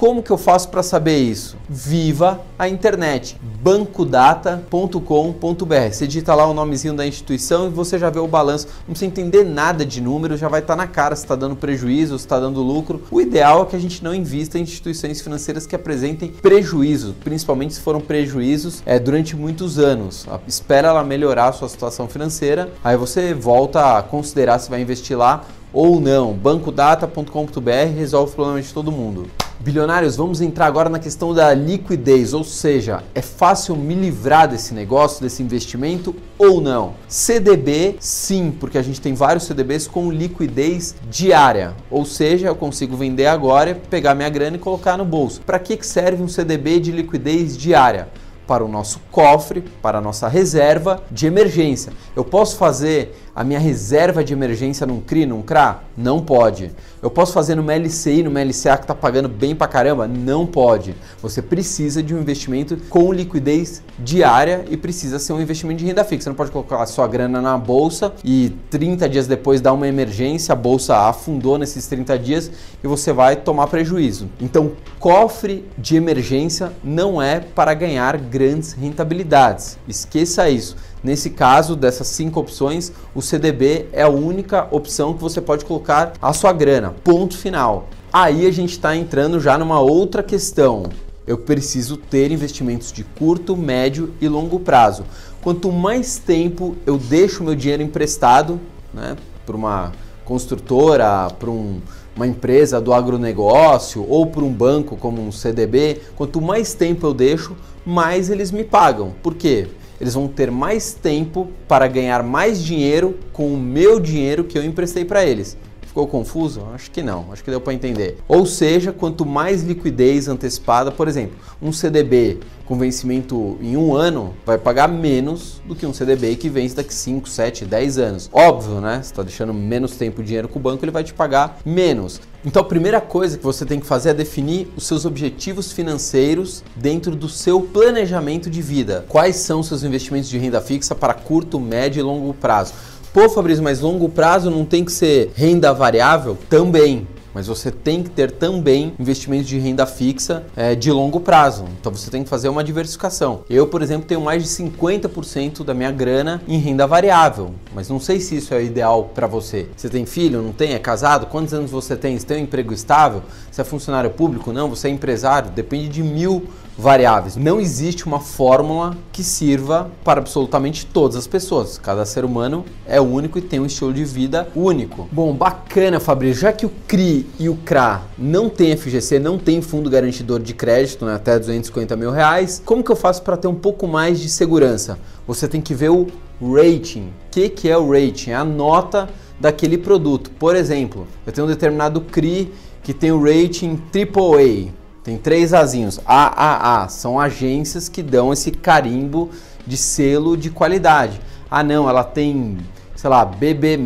como 0.00 0.22
que 0.22 0.30
eu 0.30 0.38
faço 0.38 0.70
para 0.70 0.82
saber 0.82 1.18
isso? 1.18 1.58
Viva 1.68 2.40
a 2.58 2.66
internet, 2.66 3.38
bancodata.com.br. 3.62 5.92
Você 5.92 6.06
digita 6.06 6.34
lá 6.34 6.46
o 6.46 6.54
nomezinho 6.54 6.94
da 6.94 7.06
instituição 7.06 7.66
e 7.66 7.68
você 7.68 7.98
já 7.98 8.08
vê 8.08 8.18
o 8.18 8.26
balanço. 8.26 8.66
Não 8.88 8.94
precisa 8.94 9.04
entender 9.04 9.44
nada 9.44 9.84
de 9.84 10.00
número, 10.00 10.38
já 10.38 10.48
vai 10.48 10.60
estar 10.60 10.72
tá 10.72 10.76
na 10.78 10.86
cara 10.86 11.14
se 11.14 11.24
está 11.24 11.36
dando 11.36 11.54
prejuízo, 11.54 12.18
se 12.18 12.24
está 12.24 12.40
dando 12.40 12.62
lucro. 12.62 13.02
O 13.10 13.20
ideal 13.20 13.64
é 13.64 13.66
que 13.66 13.76
a 13.76 13.78
gente 13.78 14.02
não 14.02 14.14
invista 14.14 14.58
em 14.58 14.62
instituições 14.62 15.20
financeiras 15.20 15.66
que 15.66 15.76
apresentem 15.76 16.30
prejuízo, 16.30 17.14
principalmente 17.22 17.74
se 17.74 17.80
foram 17.80 18.00
prejuízos 18.00 18.82
é, 18.86 18.98
durante 18.98 19.36
muitos 19.36 19.78
anos. 19.78 20.26
Espera 20.48 20.88
ela 20.88 21.04
melhorar 21.04 21.48
a 21.48 21.52
sua 21.52 21.68
situação 21.68 22.08
financeira, 22.08 22.70
aí 22.82 22.96
você 22.96 23.34
volta 23.34 23.98
a 23.98 24.02
considerar 24.02 24.60
se 24.60 24.70
vai 24.70 24.80
investir 24.80 25.18
lá 25.18 25.44
ou 25.74 26.00
não. 26.00 26.32
Bancodata.com.br 26.32 27.94
resolve 27.94 28.32
o 28.32 28.34
problema 28.34 28.62
de 28.62 28.72
todo 28.72 28.90
mundo. 28.90 29.28
Bilionários, 29.62 30.16
vamos 30.16 30.40
entrar 30.40 30.64
agora 30.64 30.88
na 30.88 30.98
questão 30.98 31.34
da 31.34 31.52
liquidez, 31.52 32.32
ou 32.32 32.42
seja, 32.42 33.04
é 33.14 33.20
fácil 33.20 33.76
me 33.76 33.94
livrar 33.94 34.48
desse 34.48 34.72
negócio, 34.72 35.20
desse 35.20 35.42
investimento 35.42 36.16
ou 36.38 36.62
não? 36.62 36.94
CDB, 37.06 37.96
sim, 38.00 38.56
porque 38.58 38.78
a 38.78 38.82
gente 38.82 39.02
tem 39.02 39.12
vários 39.12 39.44
CDBs 39.44 39.86
com 39.86 40.10
liquidez 40.10 40.94
diária, 41.10 41.74
ou 41.90 42.06
seja, 42.06 42.46
eu 42.46 42.56
consigo 42.56 42.96
vender 42.96 43.26
agora, 43.26 43.78
pegar 43.90 44.14
minha 44.14 44.30
grana 44.30 44.56
e 44.56 44.58
colocar 44.58 44.96
no 44.96 45.04
bolso. 45.04 45.42
Para 45.42 45.58
que 45.58 45.86
serve 45.86 46.22
um 46.22 46.28
CDB 46.28 46.80
de 46.80 46.90
liquidez 46.90 47.54
diária? 47.54 48.08
Para 48.46 48.64
o 48.64 48.68
nosso 48.68 48.98
cofre, 49.12 49.62
para 49.82 49.98
a 49.98 50.00
nossa 50.00 50.26
reserva 50.26 51.02
de 51.10 51.26
emergência. 51.26 51.92
Eu 52.16 52.24
posso 52.24 52.56
fazer 52.56 53.14
a 53.34 53.44
minha 53.44 53.58
reserva 53.58 54.24
de 54.24 54.32
emergência 54.32 54.86
num 54.86 55.00
CRI, 55.00 55.26
num 55.26 55.42
CRA? 55.42 55.82
Não 55.96 56.20
pode. 56.20 56.70
Eu 57.02 57.10
posso 57.10 57.32
fazer 57.32 57.54
numa 57.54 57.74
LCI, 57.74 58.22
numa 58.22 58.42
LCA 58.42 58.76
que 58.76 58.84
está 58.84 58.94
pagando 58.94 59.28
bem 59.28 59.54
pra 59.54 59.66
caramba? 59.66 60.06
Não 60.06 60.46
pode. 60.46 60.94
Você 61.22 61.40
precisa 61.40 62.02
de 62.02 62.14
um 62.14 62.20
investimento 62.20 62.76
com 62.88 63.12
liquidez 63.12 63.82
diária 63.98 64.64
e 64.68 64.76
precisa 64.76 65.18
ser 65.18 65.32
um 65.32 65.40
investimento 65.40 65.78
de 65.78 65.86
renda 65.86 66.04
fixa. 66.04 66.24
Você 66.24 66.28
não 66.30 66.36
pode 66.36 66.50
colocar 66.50 66.84
sua 66.86 67.06
grana 67.06 67.40
na 67.40 67.56
bolsa 67.56 68.12
e 68.24 68.52
30 68.70 69.08
dias 69.08 69.26
depois 69.26 69.60
dar 69.60 69.72
uma 69.72 69.88
emergência, 69.88 70.52
a 70.52 70.56
bolsa 70.56 70.96
afundou 71.08 71.58
nesses 71.58 71.86
30 71.86 72.18
dias 72.18 72.50
e 72.82 72.86
você 72.86 73.12
vai 73.12 73.36
tomar 73.36 73.66
prejuízo. 73.68 74.28
Então, 74.40 74.72
cofre 74.98 75.64
de 75.78 75.96
emergência 75.96 76.72
não 76.82 77.20
é 77.20 77.40
para 77.40 77.72
ganhar 77.74 78.16
grandes 78.18 78.72
rentabilidades. 78.72 79.78
Esqueça 79.88 80.48
isso. 80.50 80.76
Nesse 81.02 81.30
caso, 81.30 81.74
dessas 81.74 82.08
cinco 82.08 82.40
opções, 82.40 82.92
o 83.14 83.22
CDB 83.30 83.86
é 83.92 84.02
a 84.02 84.08
única 84.08 84.66
opção 84.72 85.14
que 85.14 85.20
você 85.20 85.40
pode 85.40 85.64
colocar 85.64 86.14
a 86.20 86.32
sua 86.32 86.52
grana. 86.52 86.92
Ponto 87.04 87.38
final. 87.38 87.88
Aí 88.12 88.44
a 88.44 88.50
gente 88.50 88.72
está 88.72 88.96
entrando 88.96 89.38
já 89.38 89.56
numa 89.56 89.78
outra 89.78 90.20
questão. 90.20 90.82
Eu 91.24 91.38
preciso 91.38 91.96
ter 91.96 92.32
investimentos 92.32 92.90
de 92.90 93.04
curto, 93.04 93.56
médio 93.56 94.12
e 94.20 94.26
longo 94.26 94.58
prazo. 94.58 95.04
Quanto 95.40 95.70
mais 95.70 96.18
tempo 96.18 96.74
eu 96.84 96.98
deixo 96.98 97.44
meu 97.44 97.54
dinheiro 97.54 97.84
emprestado, 97.84 98.58
né, 98.92 99.16
para 99.46 99.54
uma 99.54 99.92
construtora, 100.24 101.28
para 101.30 101.50
um, 101.50 101.80
uma 102.16 102.26
empresa 102.26 102.80
do 102.80 102.92
agronegócio 102.92 104.04
ou 104.08 104.26
por 104.26 104.42
um 104.42 104.52
banco 104.52 104.96
como 104.96 105.24
um 105.24 105.30
CDB, 105.30 106.00
quanto 106.16 106.40
mais 106.40 106.74
tempo 106.74 107.06
eu 107.06 107.14
deixo, 107.14 107.56
mais 107.86 108.28
eles 108.28 108.50
me 108.50 108.64
pagam. 108.64 109.12
Por 109.22 109.36
quê? 109.36 109.68
Eles 110.00 110.14
vão 110.14 110.26
ter 110.26 110.50
mais 110.50 110.94
tempo 110.94 111.48
para 111.68 111.86
ganhar 111.86 112.22
mais 112.22 112.62
dinheiro 112.62 113.18
com 113.32 113.52
o 113.52 113.58
meu 113.58 114.00
dinheiro 114.00 114.44
que 114.44 114.56
eu 114.56 114.64
emprestei 114.64 115.04
para 115.04 115.24
eles. 115.24 115.56
Ficou 115.90 116.06
confuso? 116.06 116.62
Acho 116.72 116.88
que 116.88 117.02
não, 117.02 117.32
acho 117.32 117.42
que 117.42 117.50
deu 117.50 117.60
para 117.60 117.74
entender. 117.74 118.18
Ou 118.28 118.46
seja, 118.46 118.92
quanto 118.92 119.26
mais 119.26 119.64
liquidez 119.64 120.28
antecipada, 120.28 120.92
por 120.92 121.08
exemplo, 121.08 121.36
um 121.60 121.72
CDB 121.72 122.38
com 122.64 122.78
vencimento 122.78 123.58
em 123.60 123.76
um 123.76 123.92
ano 123.92 124.32
vai 124.46 124.56
pagar 124.56 124.86
menos 124.86 125.60
do 125.66 125.74
que 125.74 125.84
um 125.84 125.92
CDB 125.92 126.36
que 126.36 126.48
vence 126.48 126.76
daqui 126.76 126.94
5, 126.94 127.28
7, 127.28 127.64
10 127.64 127.98
anos. 127.98 128.30
Óbvio, 128.32 128.80
né? 128.80 129.00
Você 129.02 129.10
está 129.10 129.24
deixando 129.24 129.52
menos 129.52 129.96
tempo 129.96 130.22
dinheiro 130.22 130.46
com 130.46 130.60
o 130.60 130.62
banco, 130.62 130.84
ele 130.84 130.92
vai 130.92 131.02
te 131.02 131.12
pagar 131.12 131.58
menos. 131.66 132.20
Então 132.44 132.62
a 132.62 132.64
primeira 132.64 133.00
coisa 133.00 133.36
que 133.36 133.42
você 133.42 133.66
tem 133.66 133.80
que 133.80 133.86
fazer 133.86 134.10
é 134.10 134.14
definir 134.14 134.68
os 134.76 134.86
seus 134.86 135.04
objetivos 135.04 135.72
financeiros 135.72 136.62
dentro 136.76 137.16
do 137.16 137.28
seu 137.28 137.62
planejamento 137.62 138.48
de 138.48 138.62
vida. 138.62 139.04
Quais 139.08 139.34
são 139.34 139.58
os 139.58 139.66
seus 139.66 139.82
investimentos 139.82 140.30
de 140.30 140.38
renda 140.38 140.60
fixa 140.60 140.94
para 140.94 141.14
curto, 141.14 141.58
médio 141.58 141.98
e 141.98 142.02
longo 142.04 142.32
prazo? 142.32 142.74
Pô, 143.12 143.28
Fabrício, 143.28 143.64
mas 143.64 143.80
longo 143.80 144.08
prazo 144.08 144.52
não 144.52 144.64
tem 144.64 144.84
que 144.84 144.92
ser 144.92 145.32
renda 145.34 145.74
variável? 145.74 146.38
Também. 146.48 147.08
Mas 147.34 147.48
você 147.48 147.68
tem 147.68 148.04
que 148.04 148.10
ter 148.10 148.30
também 148.30 148.94
investimentos 149.00 149.48
de 149.48 149.58
renda 149.58 149.84
fixa 149.84 150.44
é, 150.56 150.76
de 150.76 150.92
longo 150.92 151.18
prazo. 151.18 151.64
Então 151.80 151.92
você 151.92 152.08
tem 152.08 152.22
que 152.22 152.28
fazer 152.28 152.48
uma 152.48 152.62
diversificação. 152.62 153.42
Eu, 153.50 153.66
por 153.66 153.82
exemplo, 153.82 154.06
tenho 154.06 154.20
mais 154.20 154.44
de 154.44 154.48
50% 154.48 155.64
da 155.64 155.74
minha 155.74 155.90
grana 155.90 156.40
em 156.46 156.58
renda 156.58 156.86
variável. 156.86 157.52
Mas 157.74 157.88
não 157.88 157.98
sei 157.98 158.20
se 158.20 158.36
isso 158.36 158.54
é 158.54 158.62
ideal 158.62 159.10
para 159.12 159.26
você. 159.26 159.66
Você 159.76 159.88
tem 159.88 160.06
filho? 160.06 160.40
Não 160.40 160.52
tem? 160.52 160.74
É 160.74 160.78
casado? 160.78 161.26
Quantos 161.26 161.52
anos 161.52 161.72
você 161.72 161.96
tem? 161.96 162.16
Você 162.16 162.26
tem 162.26 162.36
um 162.38 162.44
emprego 162.44 162.72
estável? 162.72 163.22
Você 163.50 163.60
é 163.60 163.64
funcionário 163.64 164.10
público? 164.10 164.52
Não? 164.52 164.68
Você 164.70 164.86
é 164.86 164.90
empresário? 164.92 165.50
Depende 165.50 165.88
de 165.88 166.02
mil 166.02 166.44
variáveis. 166.80 167.36
Não 167.36 167.60
existe 167.60 168.06
uma 168.06 168.18
fórmula 168.18 168.96
que 169.12 169.22
sirva 169.22 169.90
para 170.02 170.20
absolutamente 170.20 170.86
todas 170.86 171.16
as 171.16 171.26
pessoas. 171.26 171.78
Cada 171.78 172.04
ser 172.04 172.24
humano 172.24 172.64
é 172.86 173.00
único 173.00 173.38
e 173.38 173.42
tem 173.42 173.60
um 173.60 173.66
estilo 173.66 173.92
de 173.92 174.04
vida 174.04 174.48
único. 174.56 175.08
Bom, 175.12 175.32
bacana, 175.34 176.00
Fabrício. 176.00 176.42
Já 176.42 176.52
que 176.52 176.64
o 176.64 176.72
CRI 176.88 177.26
e 177.38 177.48
o 177.48 177.56
CRA 177.56 178.02
não 178.16 178.48
tem 178.48 178.76
FGC, 178.76 179.18
não 179.18 179.38
tem 179.38 179.60
fundo 179.60 179.90
garantidor 179.90 180.40
de 180.40 180.54
crédito, 180.54 181.04
né, 181.04 181.14
até 181.14 181.38
250 181.38 181.94
mil 181.96 182.10
reais, 182.10 182.62
como 182.64 182.82
que 182.82 182.90
eu 182.90 182.96
faço 182.96 183.22
para 183.22 183.36
ter 183.36 183.48
um 183.48 183.54
pouco 183.54 183.86
mais 183.86 184.18
de 184.18 184.28
segurança? 184.28 184.98
Você 185.26 185.46
tem 185.46 185.60
que 185.60 185.74
ver 185.74 185.90
o 185.90 186.06
rating. 186.40 187.08
O 187.08 187.30
que, 187.30 187.48
que 187.50 187.68
é 187.68 187.76
o 187.76 187.90
rating? 187.92 188.30
É 188.30 188.36
a 188.36 188.44
nota 188.44 189.08
daquele 189.38 189.76
produto. 189.76 190.30
Por 190.38 190.56
exemplo, 190.56 191.06
eu 191.26 191.32
tenho 191.32 191.46
um 191.46 191.50
determinado 191.50 192.00
CRI 192.00 192.52
que 192.82 192.94
tem 192.94 193.12
o 193.12 193.22
rating 193.22 193.78
AAA. 193.94 194.79
Tem 195.02 195.16
três 195.16 195.54
azinhos. 195.54 195.98
AAA 196.04 196.88
são 196.88 197.18
agências 197.18 197.88
que 197.88 198.02
dão 198.02 198.32
esse 198.32 198.50
carimbo 198.50 199.30
de 199.66 199.76
selo 199.76 200.36
de 200.36 200.50
qualidade. 200.50 201.20
Ah, 201.50 201.62
não, 201.62 201.88
ela 201.88 202.04
tem, 202.04 202.58
sei 202.94 203.08
lá, 203.08 203.24
BB 203.24 203.78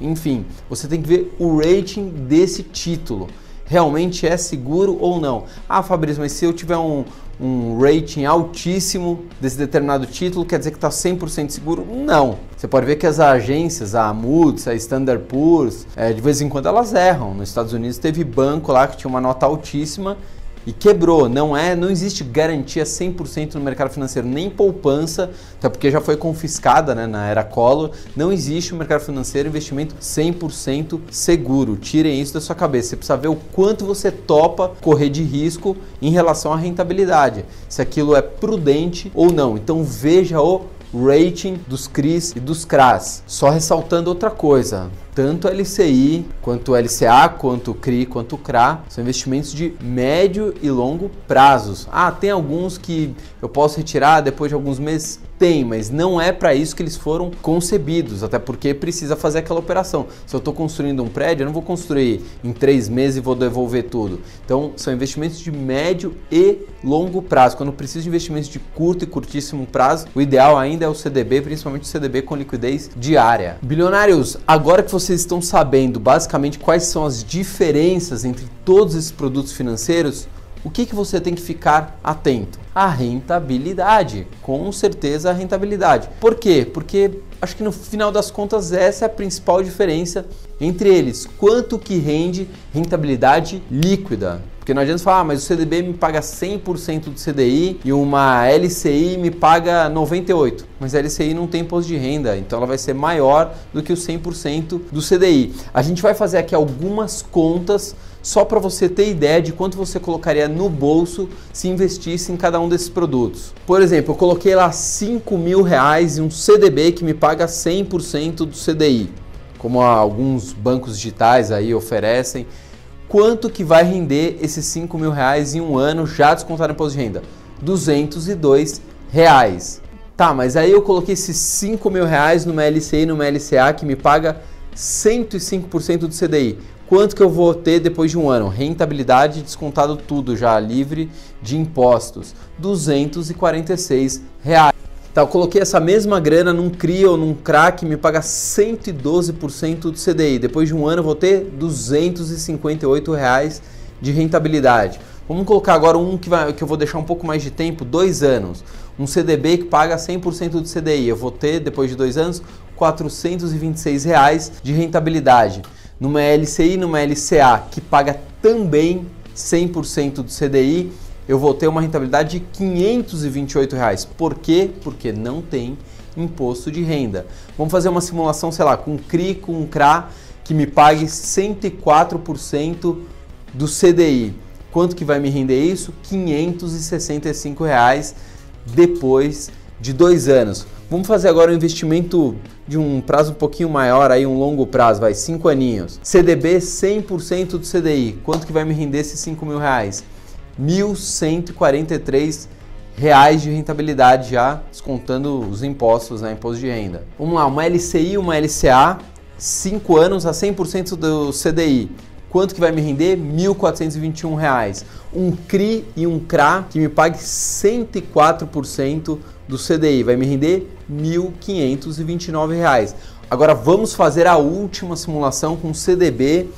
enfim. 0.00 0.46
Você 0.70 0.88
tem 0.88 1.02
que 1.02 1.08
ver 1.08 1.36
o 1.38 1.58
rating 1.58 2.08
desse 2.08 2.62
título. 2.62 3.28
Realmente 3.66 4.26
é 4.26 4.36
seguro 4.38 4.96
ou 4.98 5.20
não? 5.20 5.44
Ah, 5.68 5.82
Fabrício, 5.82 6.22
mas 6.22 6.32
se 6.32 6.46
eu 6.46 6.54
tiver 6.54 6.78
um, 6.78 7.04
um 7.38 7.78
rating 7.78 8.24
altíssimo 8.24 9.24
desse 9.38 9.58
determinado 9.58 10.06
título, 10.06 10.46
quer 10.46 10.58
dizer 10.58 10.70
que 10.70 10.78
está 10.78 10.88
100% 10.88 11.50
seguro? 11.50 11.86
Não. 11.86 12.38
Você 12.56 12.66
pode 12.66 12.86
ver 12.86 12.96
que 12.96 13.06
as 13.06 13.20
agências, 13.20 13.94
a 13.94 14.12
Moody's, 14.14 14.66
a 14.66 14.74
Standard 14.74 15.24
Poor's, 15.24 15.86
é, 15.94 16.10
de 16.14 16.20
vez 16.22 16.40
em 16.40 16.48
quando 16.48 16.66
elas 16.66 16.94
erram. 16.94 17.34
Nos 17.34 17.50
Estados 17.50 17.74
Unidos 17.74 17.98
teve 17.98 18.24
banco 18.24 18.72
lá 18.72 18.88
que 18.88 18.96
tinha 18.96 19.10
uma 19.10 19.20
nota 19.20 19.44
altíssima 19.44 20.16
e 20.68 20.72
quebrou. 20.72 21.30
Não 21.30 21.56
é, 21.56 21.74
não 21.74 21.88
existe 21.88 22.22
garantia 22.22 22.84
100% 22.84 23.54
no 23.54 23.62
mercado 23.62 23.88
financeiro, 23.88 24.28
nem 24.28 24.50
poupança, 24.50 25.30
até 25.58 25.66
porque 25.66 25.90
já 25.90 25.98
foi 25.98 26.14
confiscada 26.14 26.94
né, 26.94 27.06
na 27.06 27.26
era 27.26 27.42
Collor. 27.42 27.92
Não 28.14 28.30
existe 28.30 28.72
no 28.72 28.78
mercado 28.78 29.00
financeiro 29.00 29.48
investimento 29.48 29.94
100% 29.98 31.00
seguro. 31.10 31.74
Tirem 31.76 32.20
isso 32.20 32.34
da 32.34 32.40
sua 32.40 32.54
cabeça. 32.54 32.90
Você 32.90 32.96
precisa 32.96 33.16
ver 33.16 33.28
o 33.28 33.36
quanto 33.36 33.86
você 33.86 34.10
topa 34.10 34.70
correr 34.82 35.08
de 35.08 35.22
risco 35.22 35.74
em 36.02 36.10
relação 36.10 36.52
à 36.52 36.56
rentabilidade, 36.58 37.46
se 37.66 37.80
aquilo 37.80 38.14
é 38.14 38.20
prudente 38.20 39.10
ou 39.14 39.32
não. 39.32 39.56
Então 39.56 39.82
veja 39.82 40.38
o 40.38 40.66
rating 40.92 41.58
dos 41.66 41.88
CRIs 41.88 42.36
e 42.36 42.40
dos 42.40 42.66
CRAs. 42.66 43.22
Só 43.26 43.48
ressaltando 43.48 44.10
outra 44.10 44.30
coisa, 44.30 44.90
tanto 45.18 45.48
LCI, 45.48 46.24
quanto 46.40 46.76
LCA, 46.76 47.28
quanto 47.28 47.74
CRI, 47.74 48.06
quanto 48.06 48.38
CRA, 48.38 48.84
são 48.88 49.02
investimentos 49.02 49.52
de 49.52 49.74
médio 49.80 50.54
e 50.62 50.70
longo 50.70 51.10
prazos. 51.26 51.88
Ah, 51.90 52.12
tem 52.12 52.30
alguns 52.30 52.78
que 52.78 53.12
eu 53.42 53.48
posso 53.48 53.78
retirar 53.78 54.20
depois 54.20 54.48
de 54.48 54.54
alguns 54.54 54.78
meses? 54.78 55.18
Tem, 55.36 55.64
mas 55.64 55.88
não 55.88 56.20
é 56.20 56.32
para 56.32 56.52
isso 56.52 56.74
que 56.74 56.82
eles 56.82 56.96
foram 56.96 57.30
concebidos, 57.40 58.24
até 58.24 58.40
porque 58.40 58.74
precisa 58.74 59.14
fazer 59.14 59.38
aquela 59.38 59.60
operação. 59.60 60.06
Se 60.26 60.34
eu 60.34 60.38
estou 60.38 60.52
construindo 60.52 61.00
um 61.02 61.08
prédio, 61.08 61.42
eu 61.42 61.46
não 61.46 61.52
vou 61.52 61.62
construir 61.62 62.22
em 62.42 62.52
três 62.52 62.88
meses 62.88 63.18
e 63.18 63.20
vou 63.20 63.36
devolver 63.36 63.84
tudo. 63.84 64.20
Então, 64.44 64.72
são 64.74 64.92
investimentos 64.92 65.38
de 65.38 65.52
médio 65.52 66.14
e 66.30 66.58
longo 66.82 67.22
prazo. 67.22 67.56
Quando 67.56 67.72
preciso 67.72 68.02
de 68.02 68.08
investimentos 68.08 68.48
de 68.48 68.58
curto 68.58 69.04
e 69.04 69.06
curtíssimo 69.06 69.64
prazo, 69.64 70.08
o 70.12 70.20
ideal 70.20 70.58
ainda 70.58 70.84
é 70.84 70.88
o 70.88 70.94
CDB, 70.94 71.40
principalmente 71.40 71.84
o 71.84 71.86
CDB 71.86 72.22
com 72.22 72.34
liquidez 72.34 72.90
diária. 72.96 73.58
Bilionários, 73.62 74.38
agora 74.44 74.82
que 74.82 74.90
vocês 75.08 75.20
estão 75.20 75.40
sabendo 75.40 75.98
basicamente 75.98 76.58
quais 76.58 76.84
são 76.84 77.06
as 77.06 77.24
diferenças 77.24 78.26
entre 78.26 78.44
todos 78.62 78.94
esses 78.94 79.10
produtos 79.10 79.52
financeiros, 79.52 80.28
o 80.64 80.70
que, 80.70 80.86
que 80.86 80.94
você 80.94 81.20
tem 81.20 81.34
que 81.34 81.42
ficar 81.42 81.98
atento? 82.02 82.58
A 82.74 82.88
rentabilidade, 82.88 84.26
com 84.42 84.70
certeza 84.72 85.30
a 85.30 85.32
rentabilidade. 85.32 86.08
Por 86.20 86.34
quê? 86.34 86.68
Porque 86.72 87.20
acho 87.40 87.56
que 87.56 87.62
no 87.62 87.72
final 87.72 88.10
das 88.10 88.30
contas 88.30 88.72
essa 88.72 89.04
é 89.04 89.06
a 89.06 89.08
principal 89.08 89.62
diferença 89.62 90.26
entre 90.60 90.88
eles. 90.88 91.26
Quanto 91.38 91.78
que 91.78 91.98
rende 91.98 92.48
rentabilidade 92.72 93.62
líquida? 93.70 94.42
Porque 94.68 94.74
não 94.74 94.82
adianta 94.82 95.02
falar, 95.02 95.20
ah, 95.20 95.24
mas 95.24 95.42
o 95.42 95.46
CDB 95.46 95.80
me 95.80 95.94
paga 95.94 96.20
100% 96.20 97.04
do 97.04 97.12
CDI 97.12 97.80
e 97.82 97.90
uma 97.90 98.46
LCI 98.50 99.16
me 99.16 99.30
paga 99.30 99.88
98%. 99.88 100.64
Mas 100.78 100.94
a 100.94 100.98
LCI 101.00 101.32
não 101.32 101.46
tem 101.46 101.62
imposto 101.62 101.88
de 101.88 101.96
renda, 101.96 102.36
então 102.36 102.58
ela 102.58 102.66
vai 102.66 102.76
ser 102.76 102.92
maior 102.92 103.54
do 103.72 103.82
que 103.82 103.94
o 103.94 103.96
100% 103.96 104.78
do 104.92 105.00
CDI. 105.00 105.54
A 105.72 105.80
gente 105.80 106.02
vai 106.02 106.12
fazer 106.12 106.36
aqui 106.36 106.54
algumas 106.54 107.22
contas 107.22 107.96
só 108.22 108.44
para 108.44 108.58
você 108.58 108.88
ter 108.88 109.08
ideia 109.08 109.40
de 109.40 109.52
quanto 109.52 109.76
você 109.76 109.98
colocaria 109.98 110.48
no 110.48 110.68
bolso 110.68 111.28
se 111.52 111.68
investisse 111.68 112.32
em 112.32 112.36
cada 112.36 112.60
um 112.60 112.68
desses 112.68 112.88
produtos. 112.88 113.52
Por 113.66 113.80
exemplo, 113.80 114.12
eu 114.12 114.16
coloquei 114.16 114.54
lá 114.54 114.70
5 114.72 115.38
mil 115.38 115.62
reais 115.62 116.18
em 116.18 116.22
um 116.22 116.30
CDB 116.30 116.92
que 116.92 117.04
me 117.04 117.14
paga 117.14 117.46
100% 117.46 118.36
do 118.36 118.48
CDI, 118.48 119.10
como 119.58 119.80
alguns 119.80 120.52
bancos 120.52 120.96
digitais 120.96 121.50
aí 121.50 121.74
oferecem 121.74 122.46
quanto 123.08 123.48
que 123.48 123.64
vai 123.64 123.82
render 123.82 124.38
esses 124.42 124.64
5 124.66 124.98
mil 124.98 125.10
reais 125.10 125.54
em 125.54 125.60
um 125.60 125.78
ano 125.78 126.06
já 126.06 126.34
descontado 126.34 126.72
imposto 126.72 126.96
de 126.96 127.04
renda? 127.04 127.22
202 127.62 128.80
reais. 129.10 129.80
Tá, 130.16 130.34
mas 130.34 130.56
aí 130.56 130.70
eu 130.70 130.82
coloquei 130.82 131.14
esses 131.14 131.36
5 131.36 131.90
mil 131.90 132.04
reais 132.04 132.44
numa 132.44 132.64
LCI 132.64 133.02
e 133.02 133.06
numa 133.06 133.26
LCA 133.28 133.72
que 133.72 133.86
me 133.86 133.96
paga 133.96 134.40
105% 134.76 135.98
do 135.98 136.08
CDI. 136.08 136.58
Quanto 136.88 137.14
que 137.14 137.22
eu 137.22 137.28
vou 137.28 137.52
ter 137.52 137.80
depois 137.80 138.10
de 138.10 138.16
um 138.16 138.30
ano? 138.30 138.48
Rentabilidade 138.48 139.42
descontado 139.42 139.94
tudo 139.94 140.34
já, 140.34 140.58
livre 140.58 141.10
de 141.42 141.54
impostos. 141.54 142.34
246 142.58 144.22
reais. 144.42 144.72
Tá, 145.12 145.20
eu 145.20 145.26
coloquei 145.26 145.60
essa 145.60 145.78
mesma 145.78 146.18
grana 146.18 146.50
num 146.50 146.70
CRI 146.70 147.04
ou 147.04 147.18
num 147.18 147.34
CRA 147.34 147.70
que 147.72 147.84
me 147.84 147.98
paga 147.98 148.20
112% 148.20 149.80
do 149.80 149.92
CDI. 149.92 150.38
Depois 150.38 150.66
de 150.66 150.74
um 150.74 150.86
ano 150.86 151.00
eu 151.00 151.04
vou 151.04 151.14
ter 151.14 151.44
258 151.58 153.12
reais 153.12 153.60
de 154.00 154.10
rentabilidade. 154.10 154.98
Vamos 155.28 155.44
colocar 155.44 155.74
agora 155.74 155.98
um 155.98 156.16
que, 156.16 156.30
vai, 156.30 156.54
que 156.54 156.62
eu 156.62 156.66
vou 156.66 156.78
deixar 156.78 156.96
um 156.96 157.04
pouco 157.04 157.26
mais 157.26 157.42
de 157.42 157.50
tempo, 157.50 157.84
dois 157.84 158.22
anos. 158.22 158.64
Um 158.98 159.06
CDB 159.06 159.58
que 159.58 159.64
paga 159.64 159.96
100% 159.96 160.48
do 160.52 160.62
CDI. 160.62 161.06
Eu 161.06 161.16
vou 161.16 161.30
ter, 161.30 161.60
depois 161.60 161.90
de 161.90 161.96
dois 161.96 162.16
anos, 162.16 162.42
426 162.76 164.04
reais 164.06 164.52
de 164.62 164.72
rentabilidade. 164.72 165.60
Numa 166.00 166.20
LCI, 166.22 166.76
numa 166.76 167.00
LCA, 167.00 167.66
que 167.70 167.80
paga 167.80 168.20
também 168.40 169.06
100% 169.34 170.14
do 170.14 170.24
CDI, 170.24 170.92
eu 171.28 171.38
vou 171.38 171.52
ter 171.52 171.66
uma 171.68 171.80
rentabilidade 171.80 172.38
de 172.38 172.44
528 172.52 173.76
reais. 173.76 174.04
Por 174.04 174.34
quê? 174.36 174.70
Porque 174.82 175.12
não 175.12 175.42
tem 175.42 175.76
imposto 176.16 176.70
de 176.70 176.82
renda. 176.82 177.26
Vamos 177.56 177.70
fazer 177.70 177.88
uma 177.88 178.00
simulação, 178.00 178.50
sei 178.50 178.64
lá, 178.64 178.76
com 178.76 178.96
CRI, 178.96 179.34
com 179.34 179.66
CRA 179.66 180.08
que 180.44 180.54
me 180.54 180.66
pague 180.66 181.04
104% 181.04 182.96
do 183.52 183.66
CDI. 183.66 184.34
Quanto 184.72 184.96
que 184.96 185.04
vai 185.04 185.18
me 185.18 185.28
render 185.28 185.62
isso? 185.62 185.92
565 186.04 187.64
reais 187.64 188.14
depois 188.64 189.50
de 189.80 189.92
dois 189.92 190.28
anos. 190.28 190.66
Vamos 190.90 191.06
fazer 191.06 191.28
agora 191.28 191.50
um 191.50 191.54
investimento 191.54 192.34
de 192.66 192.78
um 192.78 193.00
prazo 193.00 193.32
um 193.32 193.34
pouquinho 193.34 193.68
maior, 193.68 194.10
aí 194.10 194.26
um 194.26 194.38
longo 194.38 194.66
prazo, 194.66 195.00
vai, 195.00 195.14
cinco 195.14 195.48
aninhos. 195.48 196.00
CDB 196.02 196.58
100% 196.58 197.50
do 197.50 197.60
CDI. 197.60 198.18
Quanto 198.24 198.46
que 198.46 198.52
vai 198.52 198.64
me 198.64 198.74
render 198.74 198.98
esses 198.98 199.20
5 199.20 199.44
mil 199.44 199.58
reais? 199.58 200.04
1.143 200.60 202.48
reais 202.96 203.42
de 203.42 203.50
rentabilidade 203.50 204.30
já, 204.30 204.60
descontando 204.70 205.38
os 205.40 205.62
impostos, 205.62 206.20
né, 206.20 206.32
imposto 206.32 206.60
de 206.60 206.68
renda. 206.68 207.04
Vamos 207.18 207.34
lá, 207.34 207.46
uma 207.46 207.64
LCI, 207.64 208.18
uma 208.18 208.36
LCA, 208.36 208.98
5 209.36 209.96
anos 209.96 210.26
a 210.26 210.32
100% 210.32 210.96
do 210.96 211.30
CDI. 211.32 211.90
Quanto 212.30 212.54
que 212.54 212.60
vai 212.60 212.70
me 212.70 212.82
render? 212.82 213.16
R$ 213.16 213.22
1.421. 213.22 214.84
Um 215.14 215.32
CRI 215.32 215.86
e 215.96 216.06
um 216.06 216.20
CRA 216.20 216.66
que 216.68 216.78
me 216.78 216.88
pague 216.88 217.18
104% 217.18 219.18
do 219.48 219.56
CDI. 219.56 220.02
Vai 220.02 220.16
me 220.16 220.26
render 220.26 220.68
R$ 220.88 220.96
1.529. 220.96 222.94
Agora 223.30 223.54
vamos 223.54 223.94
fazer 223.94 224.26
a 224.26 224.36
última 224.36 224.96
simulação 224.96 225.56
com 225.56 225.72
CDB 225.72 226.48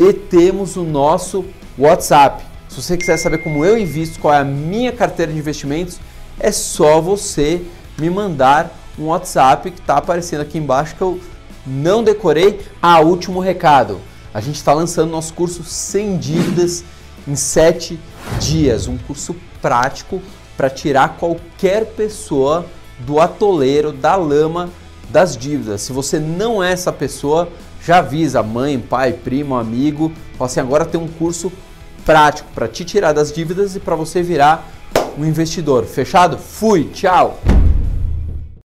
e 0.00 0.14
temos 0.14 0.76
o 0.76 0.82
nosso 0.82 1.44
WhatsApp. 1.78 2.42
Se 2.70 2.80
você 2.80 2.96
quiser 2.96 3.18
saber 3.18 3.38
como 3.38 3.66
eu 3.66 3.76
invisto, 3.76 4.18
qual 4.18 4.32
é 4.32 4.38
a 4.38 4.44
minha 4.44 4.90
carteira 4.90 5.30
de 5.30 5.38
investimentos, 5.38 6.00
é 6.38 6.50
só 6.50 7.02
você 7.02 7.60
me 7.98 8.08
mandar 8.08 8.74
um 8.98 9.08
WhatsApp 9.08 9.70
que 9.70 9.78
está 9.78 9.98
aparecendo 9.98 10.40
aqui 10.40 10.56
embaixo 10.56 10.96
que 10.96 11.02
eu 11.02 11.20
não 11.66 12.02
decorei. 12.02 12.60
Ah, 12.80 13.00
último 13.00 13.40
recado. 13.40 14.00
A 14.32 14.40
gente 14.40 14.56
está 14.56 14.72
lançando 14.72 15.10
nosso 15.10 15.34
curso 15.34 15.62
sem 15.64 16.16
dívidas 16.16 16.82
em 17.28 17.36
7 17.36 18.00
dias, 18.38 18.86
um 18.86 18.96
curso 18.96 19.36
prático 19.60 20.22
para 20.56 20.70
tirar 20.70 21.18
qualquer 21.18 21.84
pessoa 21.84 22.64
do 23.00 23.20
atoleiro, 23.20 23.92
da 23.92 24.16
lama 24.16 24.70
das 25.10 25.36
dívidas. 25.36 25.82
Se 25.82 25.92
você 25.92 26.18
não 26.18 26.62
é 26.62 26.72
essa 26.72 26.92
pessoa, 26.92 27.48
já 27.84 27.98
avisa 27.98 28.42
mãe, 28.42 28.78
pai, 28.78 29.12
primo, 29.12 29.56
amigo. 29.56 30.12
Fala 30.36 30.50
assim, 30.50 30.60
agora 30.60 30.84
tem 30.84 31.00
um 31.00 31.08
curso 31.08 31.52
prático 32.04 32.48
para 32.54 32.68
te 32.68 32.84
tirar 32.84 33.12
das 33.12 33.32
dívidas 33.32 33.76
e 33.76 33.80
para 33.80 33.96
você 33.96 34.22
virar 34.22 34.70
um 35.18 35.24
investidor. 35.24 35.84
Fechado? 35.84 36.38
Fui, 36.38 36.84
tchau! 36.92 37.38